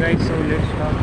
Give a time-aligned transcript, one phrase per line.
[0.00, 0.99] guys, so let's start.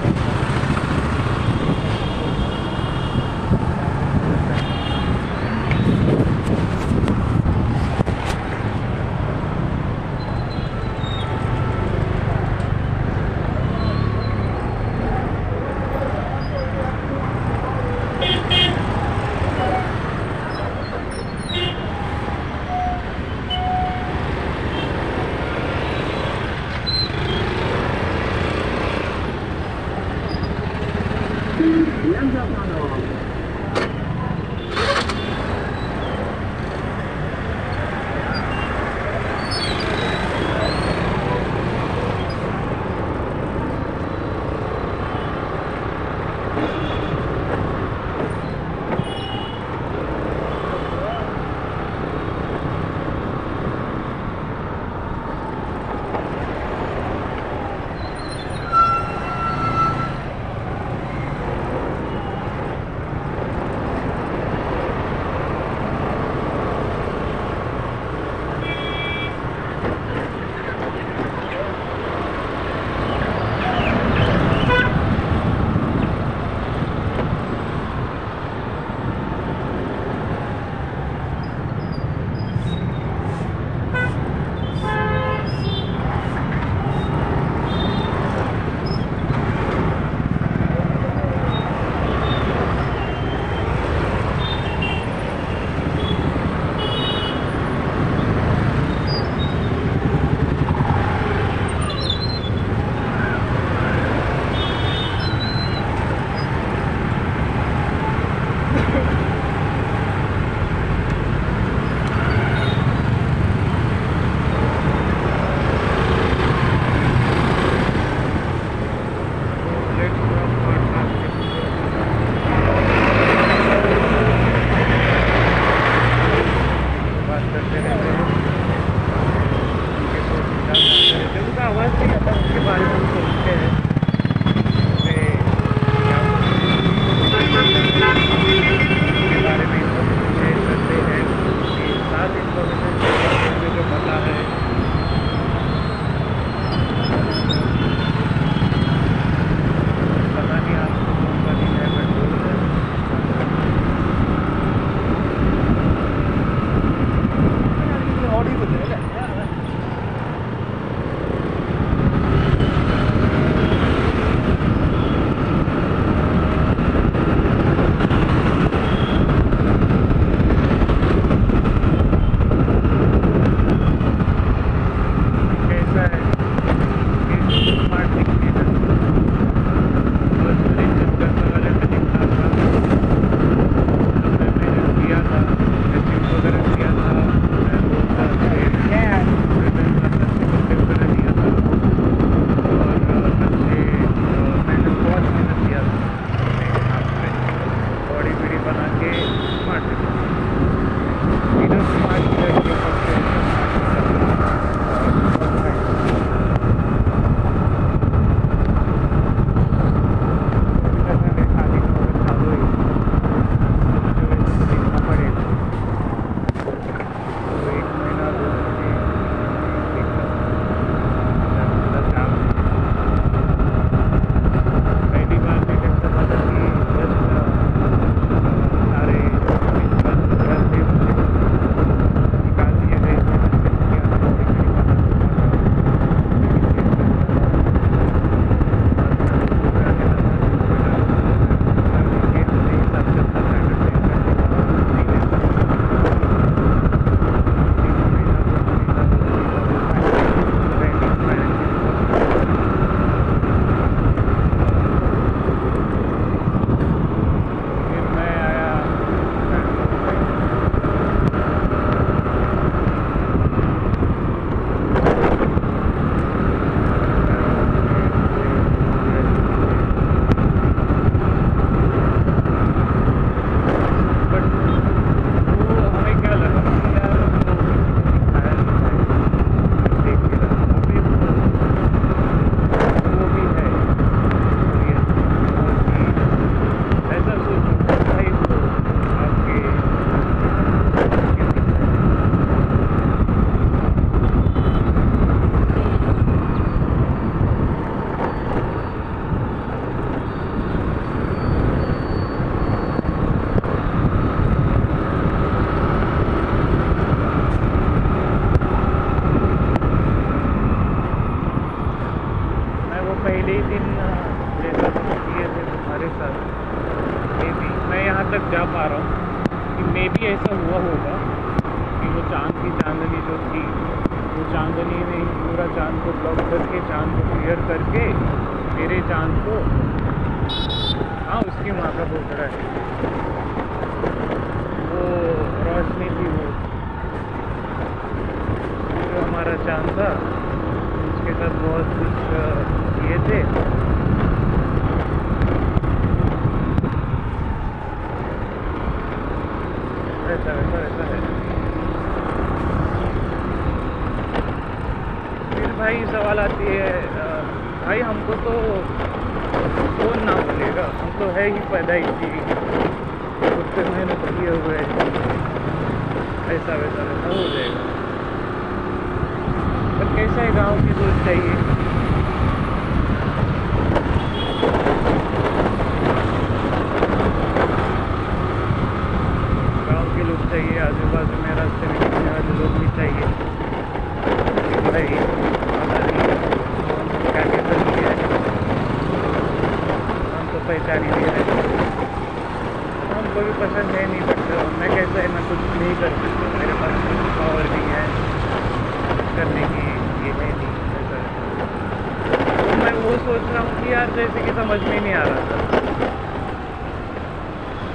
[404.18, 405.58] जैसे कि समझ में नहीं आ रहा था।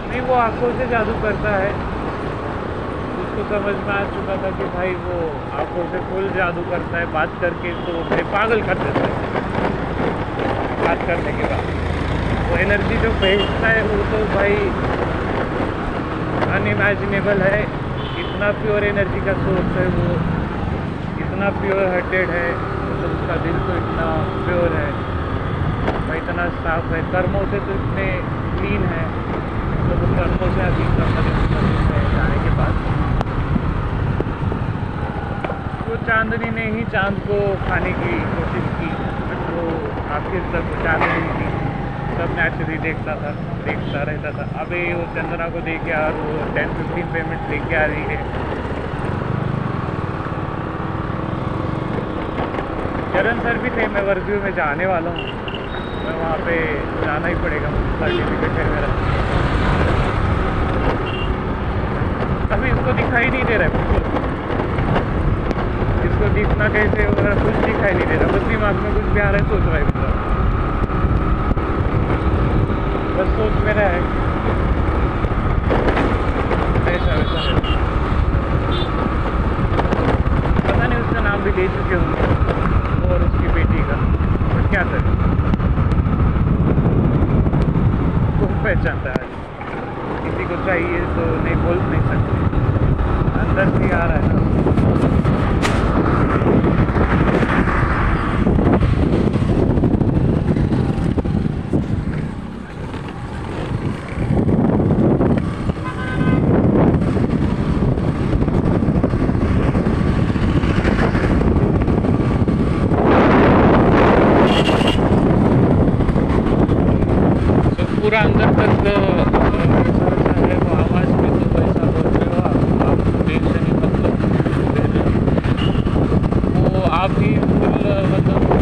[0.09, 1.71] नहीं, वो आँखों से जादू करता है।
[3.23, 7.05] उसको समझ में आ चुका था कि भाई वो आँखों से फुल जादू करता है,
[7.05, 9.13] बात करके तो भाई पागल कर देता है।
[10.87, 11.61] बात करने के बाद।
[12.51, 14.57] वो एनर्जी जो भेजता है, वो तो भाई
[16.61, 17.63] अनइमेजिनेबल है।
[18.21, 20.15] इतना प्योर एनर्जी का सोर्स है वो।
[21.19, 25.12] इतना प्योर हार्टेड है। मतलब उसका दिल तो इतना प्योर है।
[26.33, 28.05] इतना साफ़ है। कर्मों से तो इतने
[28.53, 29.03] क्लीन है।
[29.89, 32.79] तो वो कर्मों से अभी कर्म है, जाने के बाद।
[35.89, 38.89] वो चांदनी ने ही चाँद को खाने की कोशिश की
[39.27, 39.67] बट वो
[40.15, 41.51] आखिर तक वो चांदनी थी।
[42.17, 43.35] सब नेचुरली देखता था,
[43.67, 47.77] देखता रहता था। अभी वो चंदना को दे के और वो टेन फिफ्टीन पेमेंट लेके
[47.77, 48.21] आ रही है।
[53.15, 55.61] चरण सर भी थे, मैं वर्जू में जाने वाला हूँ।
[56.05, 56.57] मैं वहाँ पे
[57.05, 57.69] जाना ही पड़ेगा
[58.01, 58.91] सर्टिफिकेट है मेरा
[62.55, 64.01] अभी इसको दिखाई नहीं दे रहा है
[66.07, 69.21] इसको दिखना कैसे हो रहा कुछ दिखाई नहीं दे रहा। बस दिमाग में कुछ भी
[69.21, 70.11] आ रहा है, सोच रहा है बंदा।
[73.17, 74.01] बस सोच मेरा है।
[76.93, 77.41] ऐसा वैसा
[80.69, 84.01] पता नहीं उसका नाम भी ले चुके होंगे। और उसकी बेटी का।
[84.71, 85.22] क्या करें?
[88.73, 89.31] पहचानता है।
[90.25, 92.41] किसी को चाहिए तो नहीं बोल नहीं सकते।
[93.43, 94.41] अंदर से आ रहा है ना
[116.53, 118.97] तो पूरा अंदर तक अ,
[119.75, 122.57] वैसा वैसा है वो आवाज़ में तो वैसा बोल रहे हो आप
[122.89, 122.99] आप
[123.29, 123.93] टेंशन ही मत
[126.75, 128.62] लो वो फुल मतलब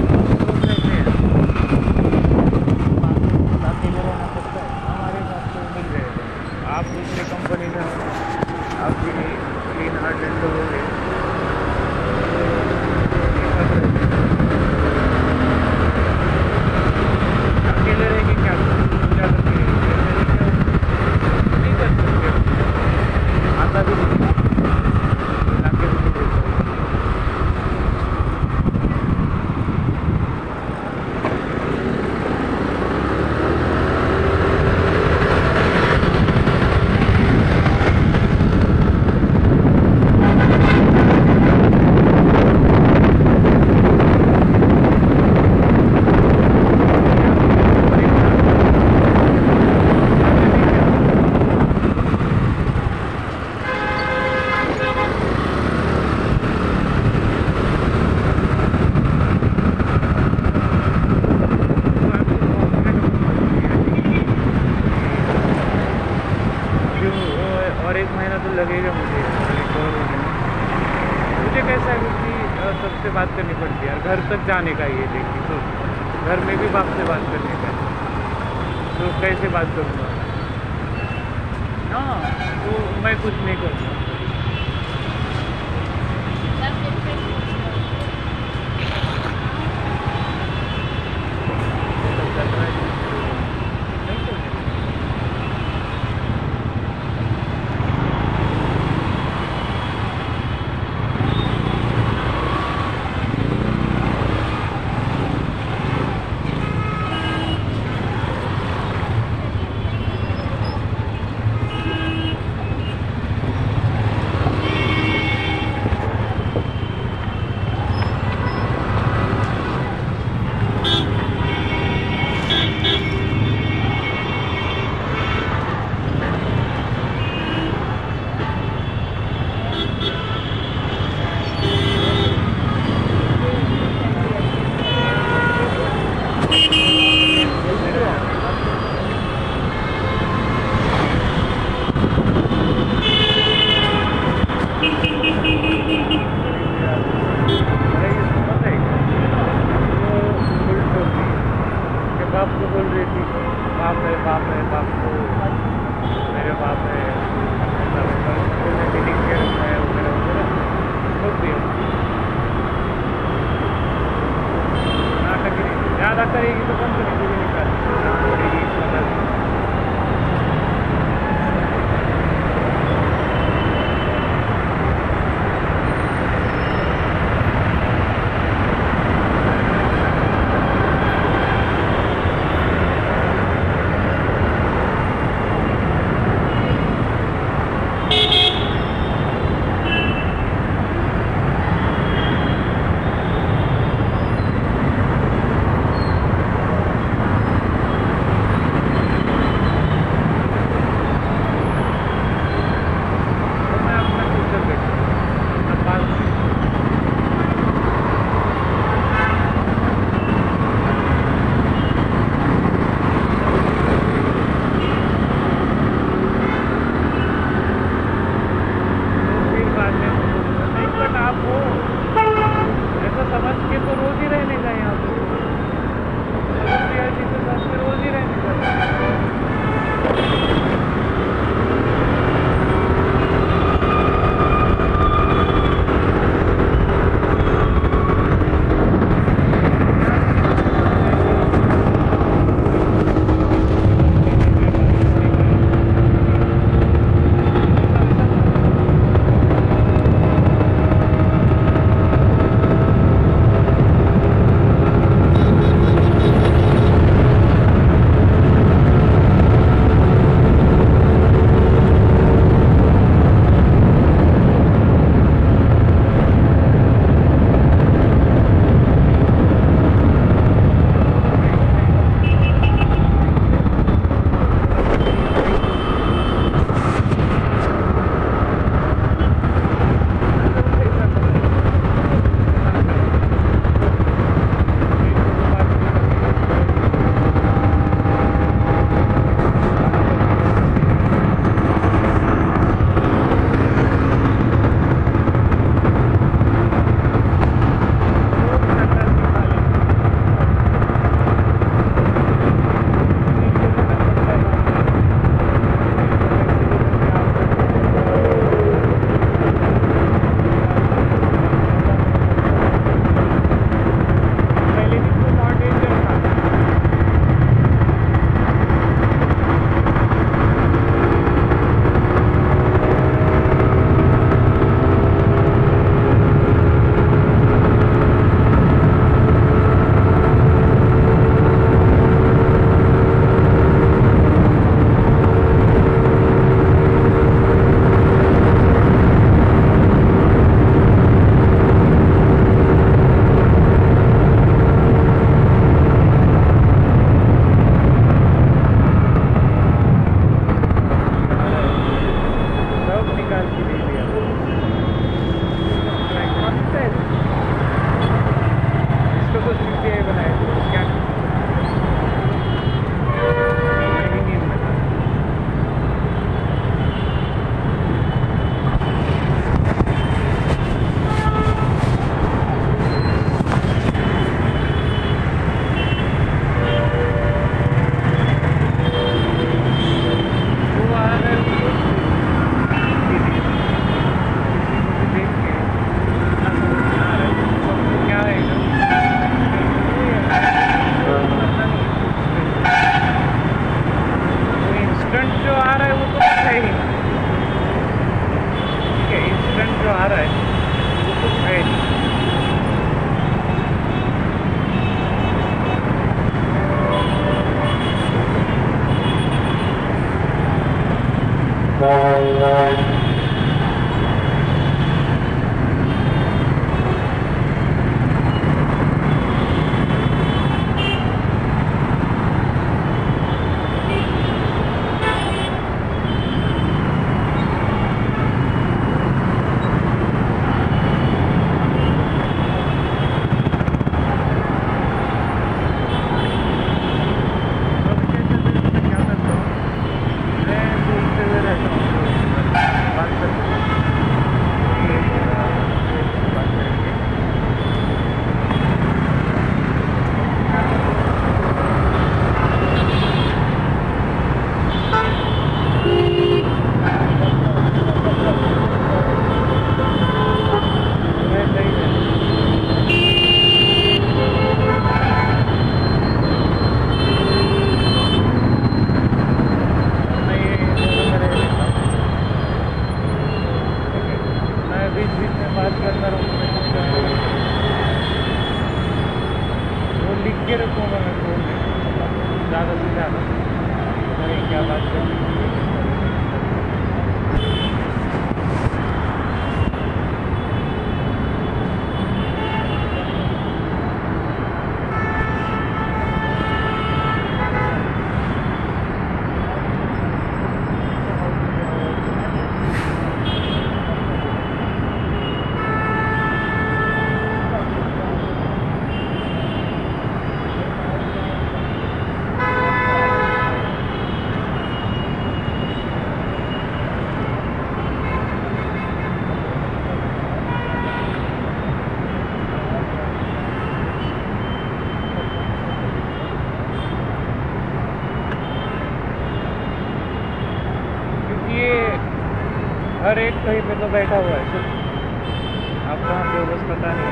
[533.92, 537.10] बैठा हुआ है। सिर्फ़ आप कहाँ पे हो बस पता नहीं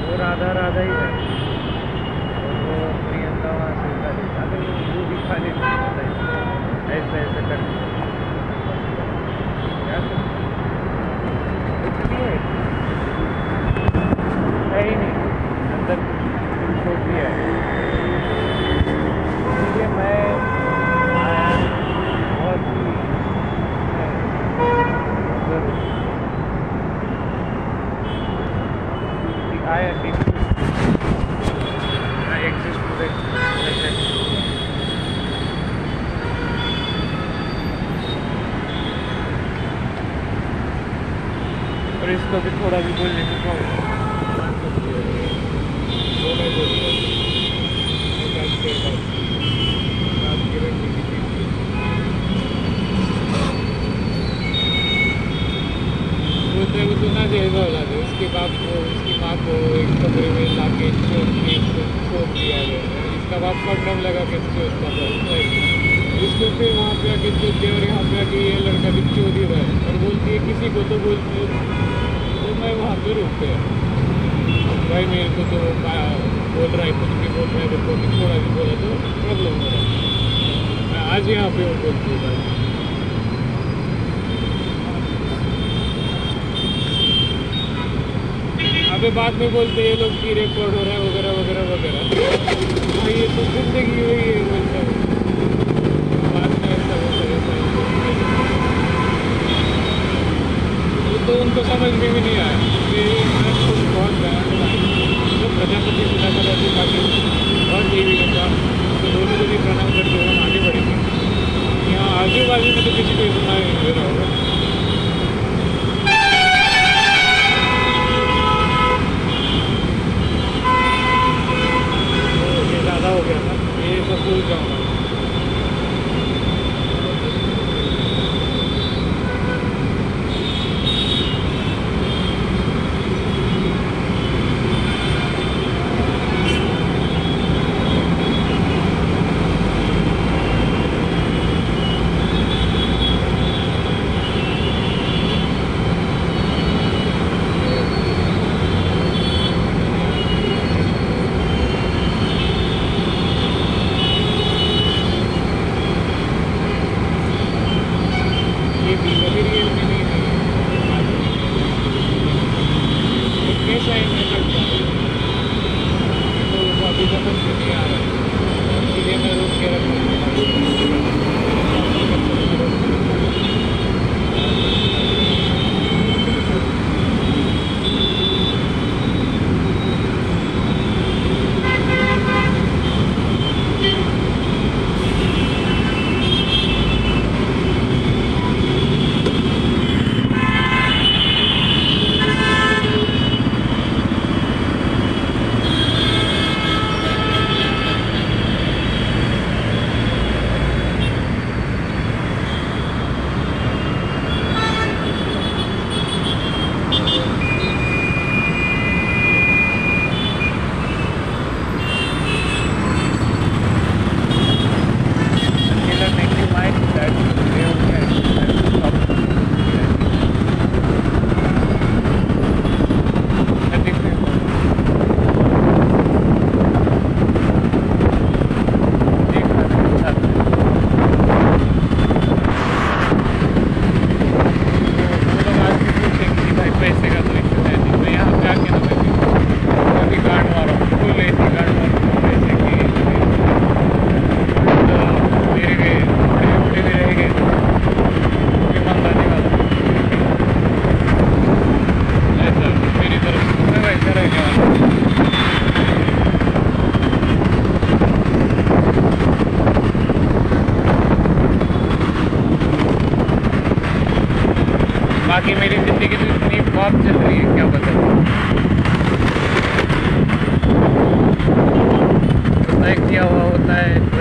[0.00, 1.08] वो राधा राधा ही है।
[2.38, 3.88] और वो प्रियंका वहाँ से
[4.34, 4.58] खाली
[4.94, 5.50] वो भी खाली
[6.96, 7.87] ऐसे ऐसे करके।
[89.38, 90.97] में बोलते ये लोग की रिकॉर्ड हो रहा है।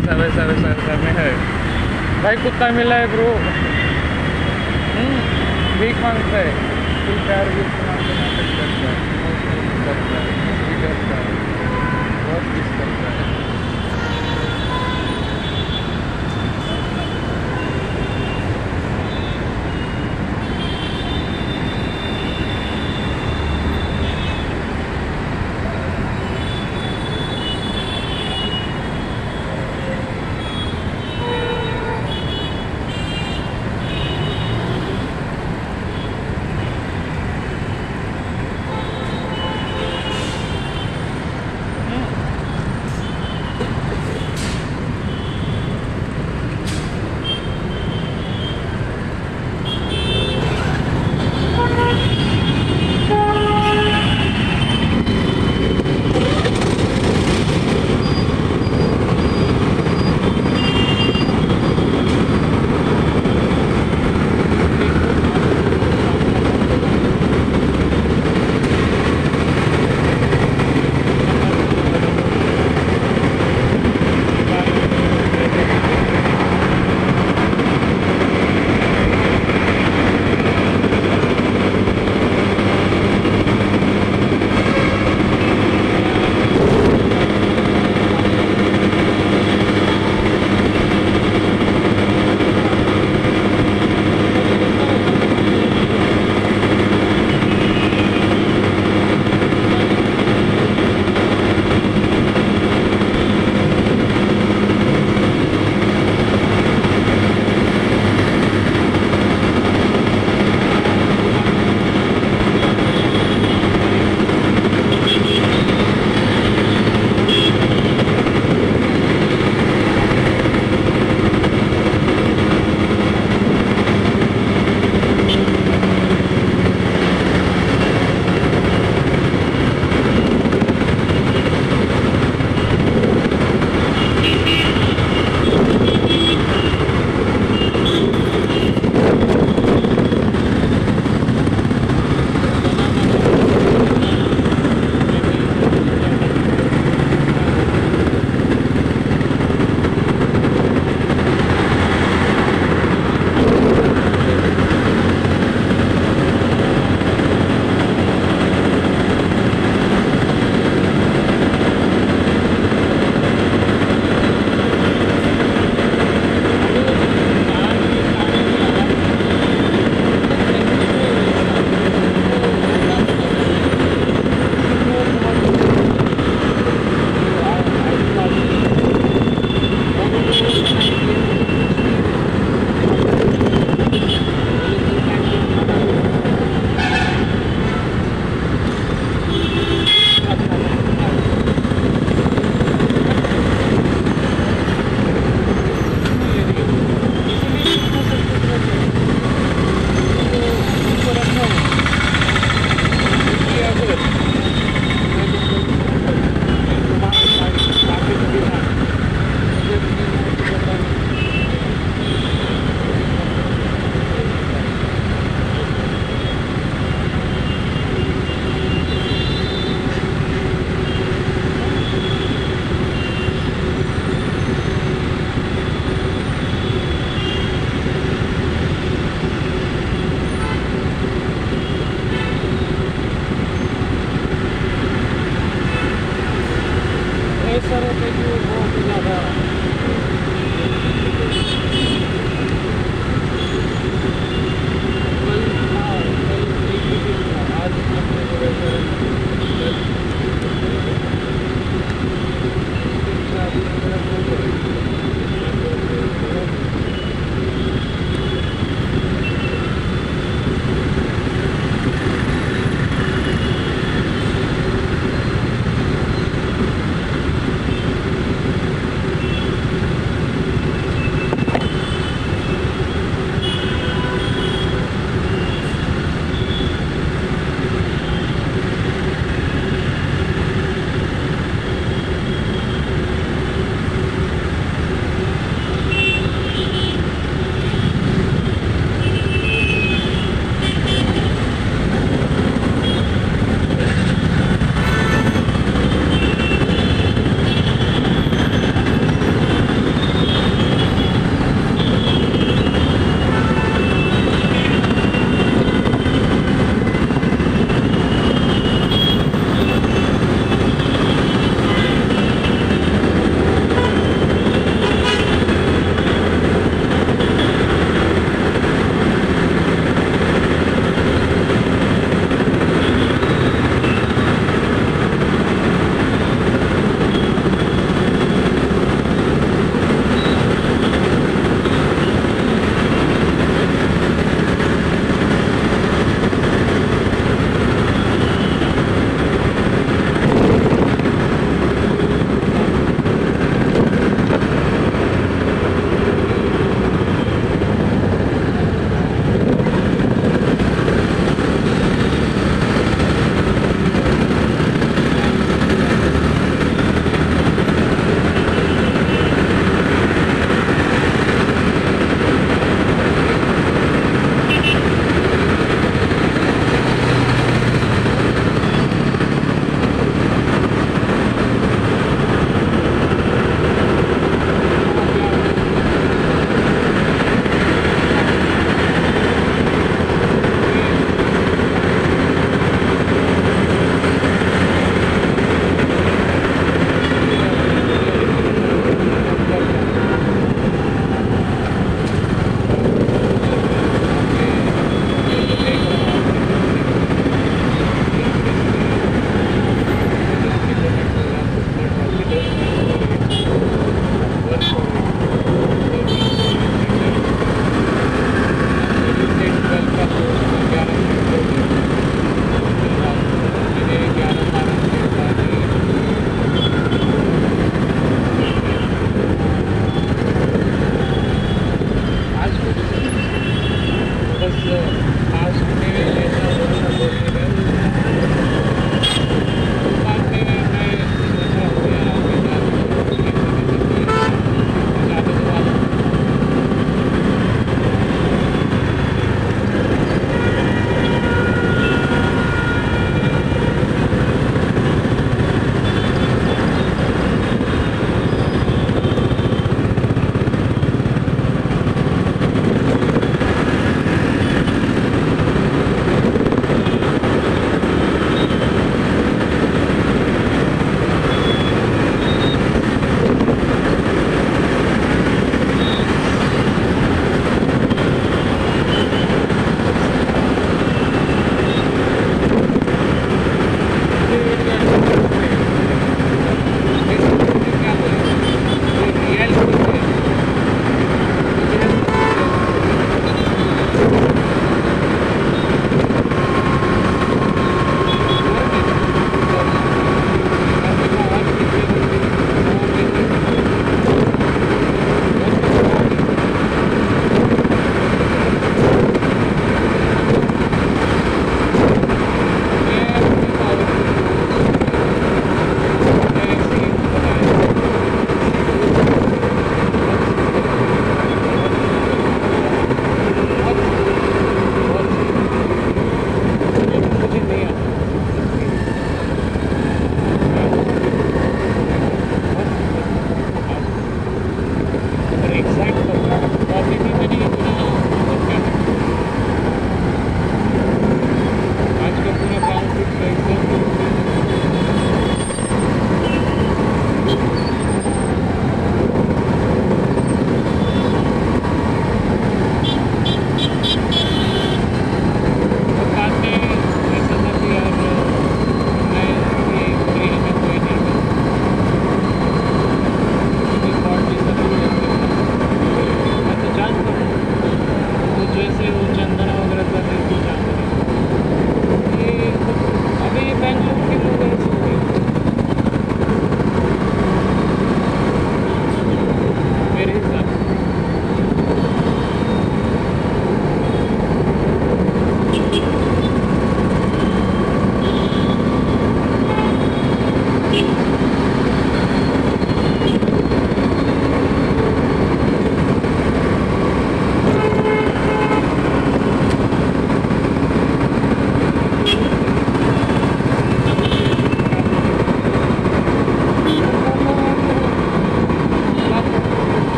[0.00, 1.34] वैसा वैसा वैसा वैसा में है।
[2.22, 3.32] भाई, कुत्ता मिला है ब्रो
[5.80, 6.70] भीख माँगता है
[7.26, 9.36] प्यार भी करता है। बहुत
[10.82, 11.32] करता है।
[12.26, 12.42] बहुत
[12.78, 13.59] करता है।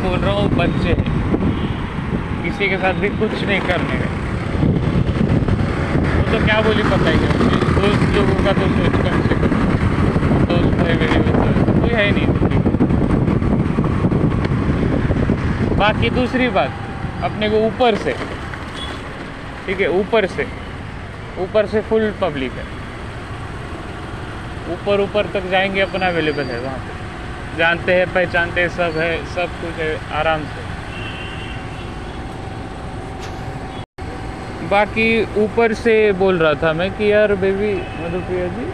[0.00, 1.08] बोल रहा हूँ, बच्चे हैं।
[2.42, 4.08] किसी के साथ भी कुछ नहीं करने का
[6.10, 7.32] वो तो क्या बोली पता ही है
[7.74, 9.34] दोस्त लोगों का तो सोच कम से
[10.46, 12.28] दोस्त भाई मेरे तो कोई है नहीं।
[15.78, 16.72] बाकी दूसरी बात,
[17.24, 18.12] अपने को ऊपर से,
[19.66, 20.46] ठीक है, ऊपर से
[21.40, 22.64] ऊपर से फुल पब्लिक है।
[24.72, 26.99] ऊपर ऊपर तक जाएँगे, अपना अवेलेबल है वहाँ पे।
[27.58, 30.68] जानते हैं, पहचानते सब है, सब कुछ है, आराम से।
[34.68, 35.08] बाकी
[35.42, 37.72] ऊपर से बोल रहा था मैं कि यार बेबी
[38.02, 38.66] मधुप्रिया जी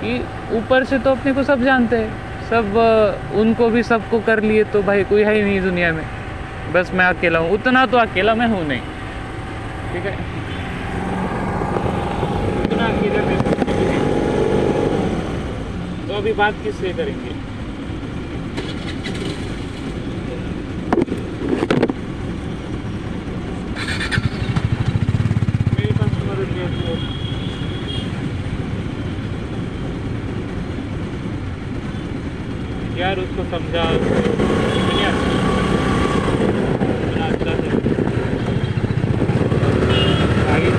[0.00, 0.12] कि
[0.56, 2.10] ऊपर से तो अपने को सब जानते हैं।
[2.50, 2.66] सब
[3.36, 6.04] उनको भी सबको कर लिए तो भाई कोई है ही नहीं दुनिया में।
[6.72, 8.80] बस मैं अकेला हूँ। उतना तो अकेला मैं हूँ नहीं।
[9.92, 10.14] ठीक है?
[16.08, 17.30] तो अभी बात किससे करेंगे
[25.72, 26.94] मेरे पास मदद नहीं है तो
[33.00, 35.10] यार उसको समझा दुनिया
[36.96, 37.70] इतना अच्छा है
[40.46, 40.70] भाई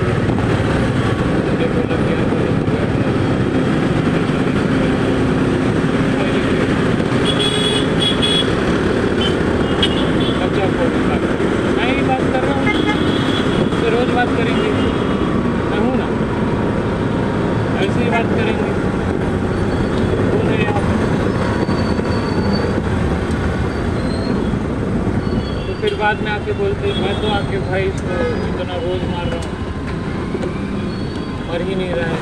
[1.44, 2.16] मुझे बोला कि
[9.28, 11.16] अच्छा फ़ोटो का
[11.76, 12.66] मैं ही बात कर रहा हूँ
[13.72, 14.70] तो रोज़ बात करेंगे
[15.70, 16.06] मैं हूँ ना
[17.82, 18.70] ऐसे ही बात करेंगे
[20.30, 20.96] कौन है यहाँ पे
[25.66, 29.42] तो फिर बाद में आके बोलते मैं तो आके भाई इसको इतना रोज मार रहा
[29.42, 29.56] हूँ
[31.50, 32.16] मर ही नहीं रहा है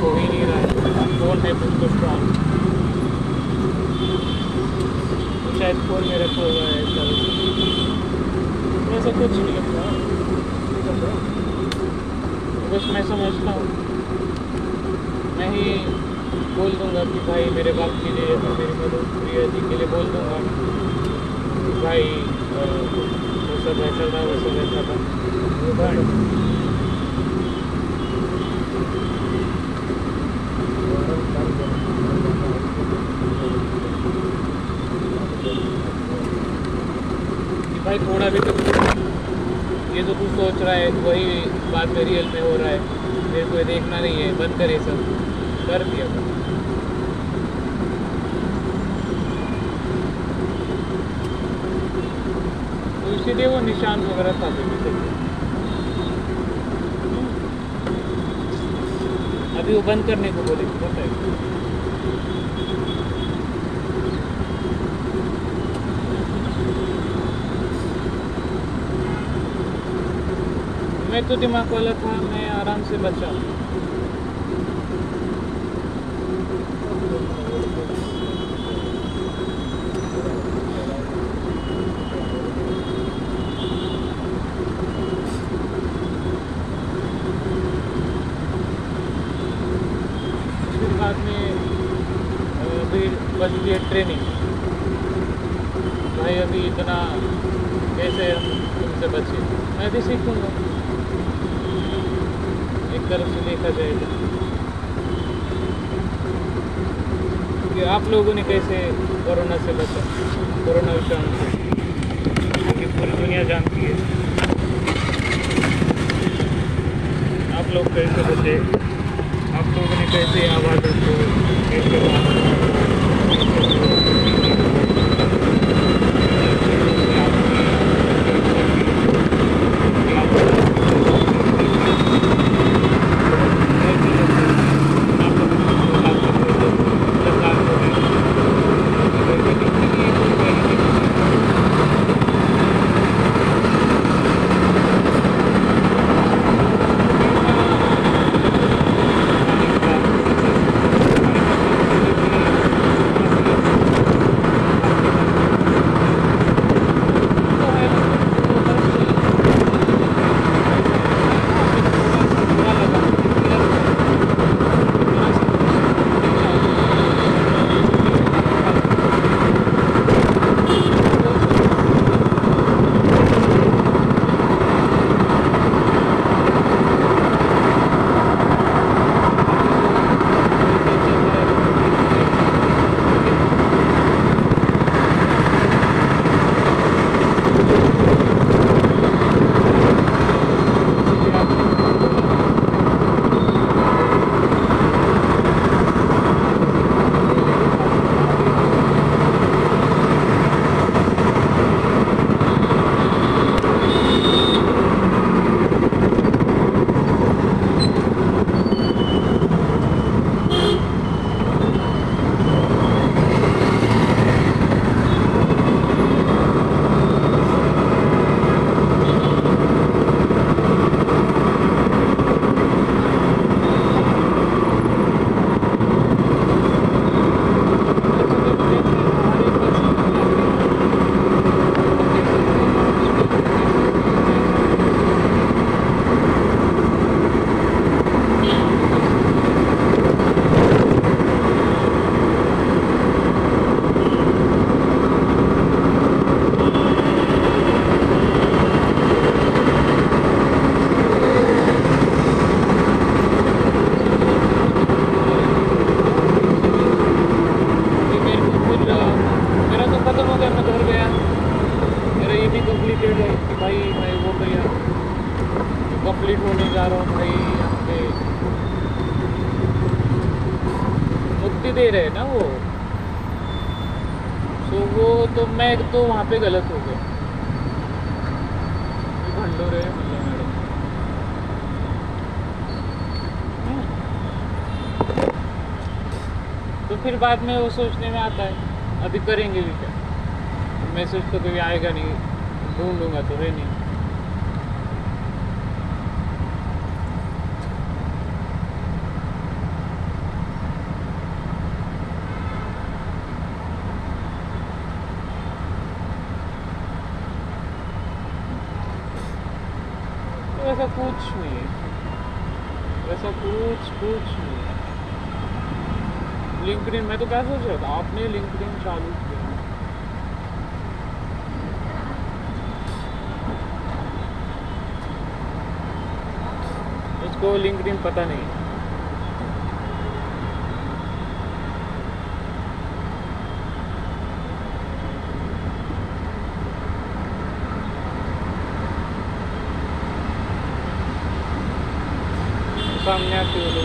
[0.00, 2.40] हो ही नहीं रहा है कौन है तुझको स्ट्रॉन्ग
[5.58, 7.02] शायद फ़ोन में रखा हुआ है ऐसा
[8.96, 9.60] ऐसा कुछ नहीं है
[12.72, 13.66] बस मैं समझता हूँ
[15.38, 15.64] मैं ही
[16.56, 19.86] बोल दूँगा कि भाई मेरे बाप के लिए या मेरी मदर प्रिया जी के लिए
[19.94, 20.40] बोल दूँगा
[21.60, 22.66] कि भाई अ,
[23.44, 24.98] वो सब ऐसा था वो सब ऐसा था
[25.62, 27.10] वो भाई
[36.42, 38.52] कि भाई थोड़ा भी तो
[39.94, 41.24] ये तो तू सोच रहा है वही
[41.82, 42.80] बात में रियल में हो रहा है।
[43.30, 44.98] मेरे को देखना नहीं है। बंद करे सब।
[45.66, 46.20] कर दिया। था
[53.02, 54.50] तो इसीलिए वो निशान वगैरह था
[59.60, 61.51] अभी वो बंद करने को बोले पता है
[71.28, 73.32] तो दिमाग वाला था मैं आराम से बचा।
[103.02, 104.06] एक तरफ़ से देखा जाए तो।
[107.90, 108.76] आप लोगों ने कैसे
[109.24, 110.02] कोरोना से बचा,
[110.66, 111.46] कोरोना विषाणु से?
[112.62, 113.94] क्योंकि पूरी दुनिया जानती है।
[117.58, 118.56] आप लोग कैसे बचे?
[119.58, 121.14] आप लोगों ने कैसे आवाज़ को
[121.70, 122.32] कैसे
[275.92, 276.98] तो वहाँ पे गलत हो गया।
[279.36, 279.80] भंडोरे
[286.88, 289.90] तो फिर बाद में वो सोचने में आता है, अभी करेंगे भी क्या?
[290.94, 292.14] मैसेज तो कभी आएगा नहीं,
[292.78, 293.80] ढूंढूँगा तो है नहीं
[310.54, 310.86] तो ऐसा
[311.22, 311.66] कुछ नहीं है
[313.08, 314.70] वैसा कुछ कुछ नहीं। है
[316.66, 318.50] लिंक्डइन मैं तो क्या सोच रहा था आपने लिंक
[318.84, 319.40] चालू किया।
[327.28, 328.61] उसको लिंक्डइन पता नहीं।
[343.54, 343.81] है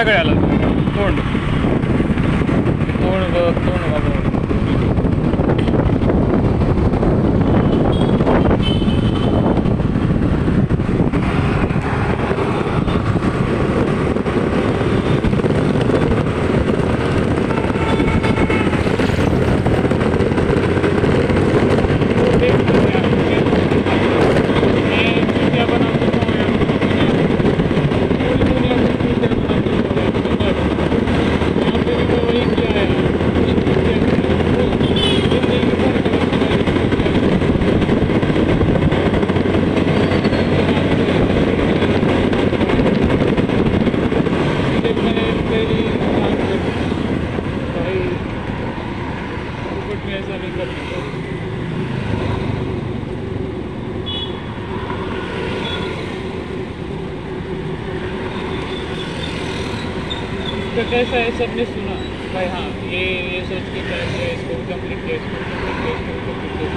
[0.00, 0.39] सगळ्याला.
[60.90, 61.94] कैसा है सबने सुना।
[62.34, 66.52] भाई हाँ ये ये सोच के किया इसको कंप्लीट किया इसको कंप्लीट किया इसको कंप्लीट
[66.56, 66.68] किया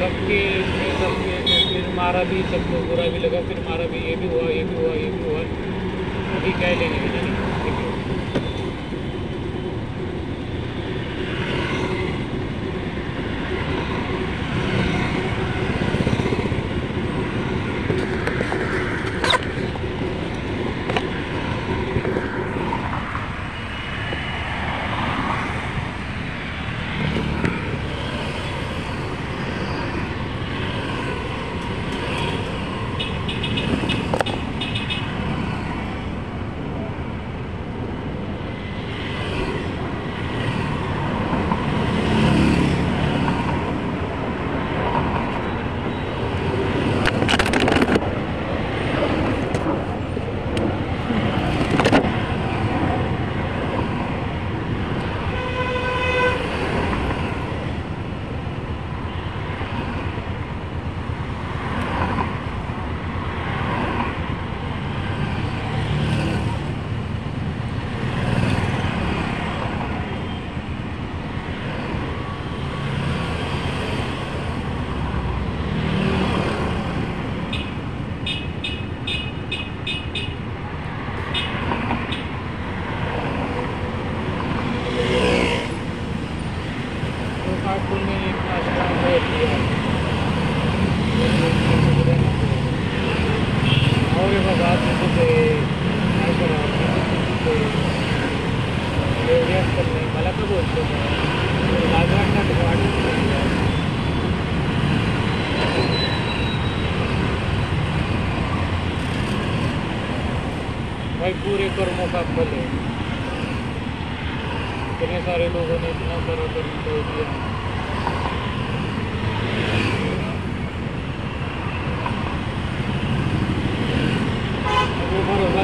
[0.00, 0.40] सबके
[1.00, 1.36] सबके
[1.72, 4.76] फिर मारा भी सबको बुरा भी लगा, फिर मारा भी, ये भी हुआ, ये भी
[4.82, 5.40] हुआ, ये भी हुआ।
[6.38, 6.98] अभी क्या लेने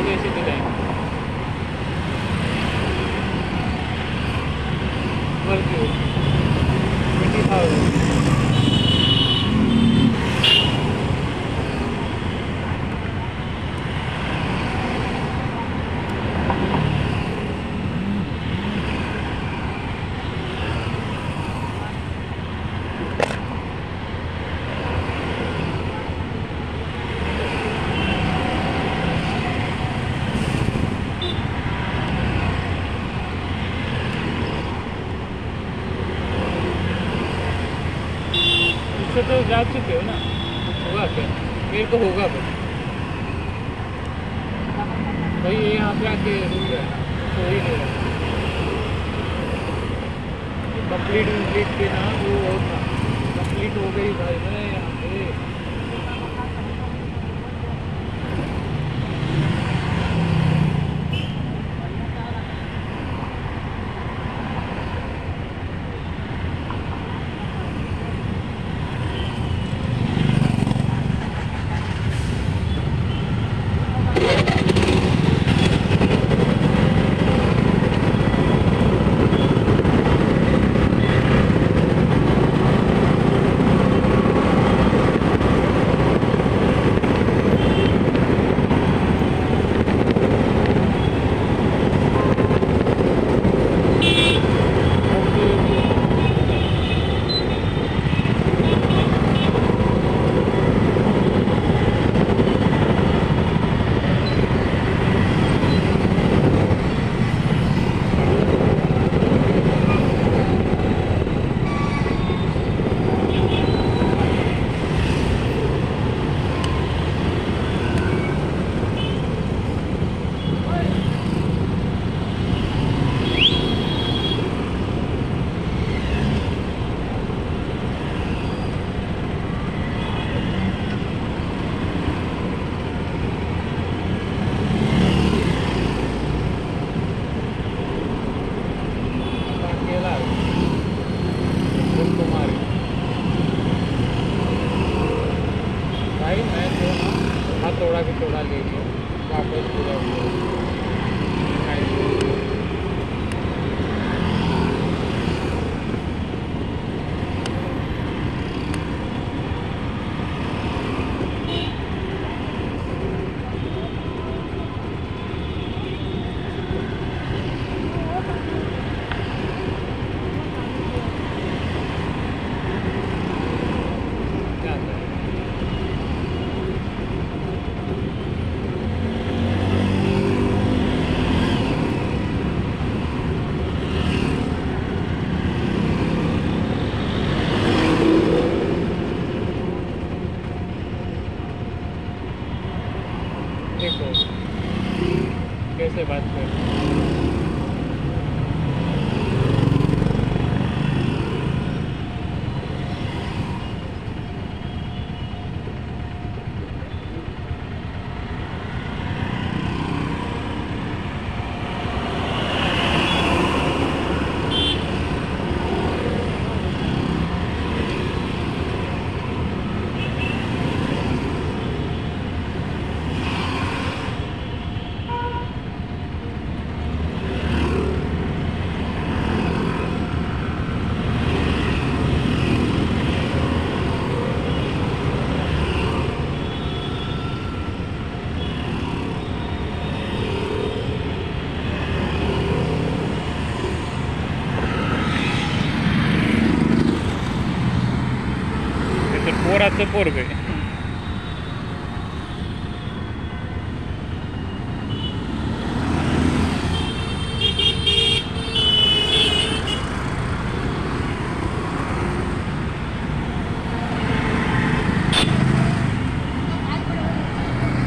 [0.04, 0.43] 17
[41.98, 42.43] मेरे होगा
[195.94, 196.23] say bye.
[249.78, 250.33] de Burger.